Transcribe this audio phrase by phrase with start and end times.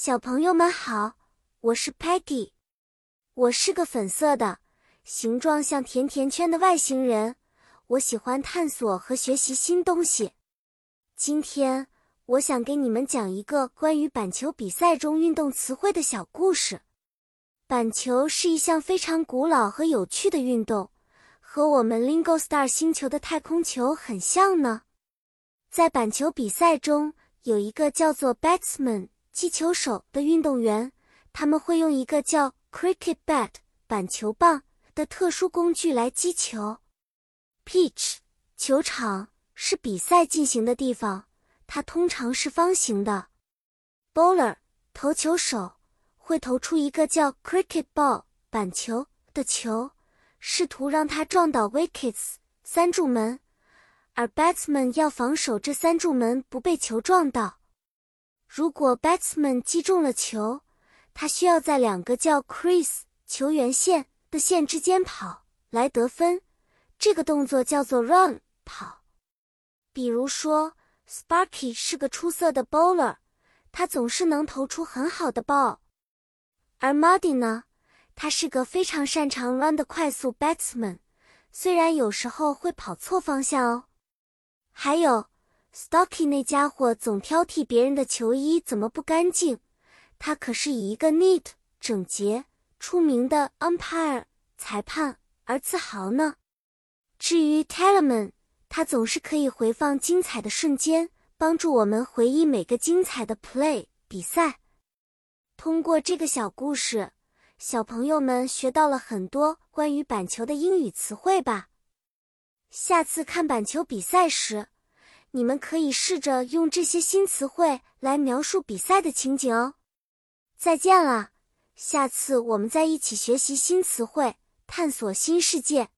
[0.00, 1.16] 小朋友们好，
[1.58, 2.52] 我是 Peggy，
[3.34, 4.60] 我是个粉色的、
[5.02, 7.34] 形状像甜甜圈的外星人。
[7.88, 10.34] 我喜欢探索和学习新东西。
[11.16, 11.88] 今天
[12.26, 16.82] 我想给你们讲一个关于板球比赛中运动词汇的小故事。
[17.66, 20.92] 板球是一项非常古老和有趣的运动，
[21.40, 24.82] 和我们 Lingo Star 星球的太空球很像呢。
[25.68, 29.08] 在板球比赛中，有一个叫做 Batsman。
[29.38, 30.90] 击球手的运动员，
[31.32, 33.50] 他们会用一个叫 cricket bat
[33.86, 34.64] 板球棒
[34.96, 36.78] 的特殊工具来击球。
[37.64, 38.16] Pitch
[38.56, 41.26] 球场是比赛进行的地方，
[41.68, 43.28] 它通常是方形的。
[44.12, 44.56] Bowler
[44.92, 45.74] 投球手
[46.16, 49.92] 会投出一个叫 cricket ball 板球的球，
[50.40, 53.38] 试图让它撞倒 wickets 三柱门，
[54.14, 57.60] 而 batsman 要防守这三柱门不被球撞到。
[58.48, 60.62] 如果 batsman 击中了球，
[61.12, 66.40] 他需要在两个叫 crease 球员线的线之间跑来得分。
[66.98, 69.02] 这个动作叫做 run 跑。
[69.92, 70.72] 比如说
[71.06, 73.16] ，Sparky 是个出色的 bowler，
[73.70, 75.78] 他总是能投出很好的 ball。
[76.78, 77.64] 而 Muddy 呢，
[78.14, 80.98] 他是个非常擅长 run 的快速 batsman，
[81.52, 83.84] 虽然有时候会跑错方向哦。
[84.72, 85.26] 还有。
[85.80, 89.60] Stocky 那家伙总挑剔别人的球衣怎么不干净，
[90.18, 91.44] 他可是以一个 neat
[91.78, 92.46] 整洁
[92.80, 94.24] 出名的 umpire
[94.56, 96.34] 裁判而自豪呢。
[97.16, 98.32] 至于 Talman，
[98.68, 104.58] 他总是可以回放精彩的瞬间，帮助我们回忆每个精彩的 play 比赛。
[105.56, 107.12] 通过这个小故事，
[107.56, 111.68] 小朋友们学到了很多关于板球的英语词汇吧。
[112.68, 114.66] 下次看板球比赛时。
[115.32, 119.74] 你们可以试着用这些新词汇来描述比赛的情景哦。
[120.56, 121.30] 再见了，
[121.74, 125.88] 下次我们再一起学习新词汇，探索新世界。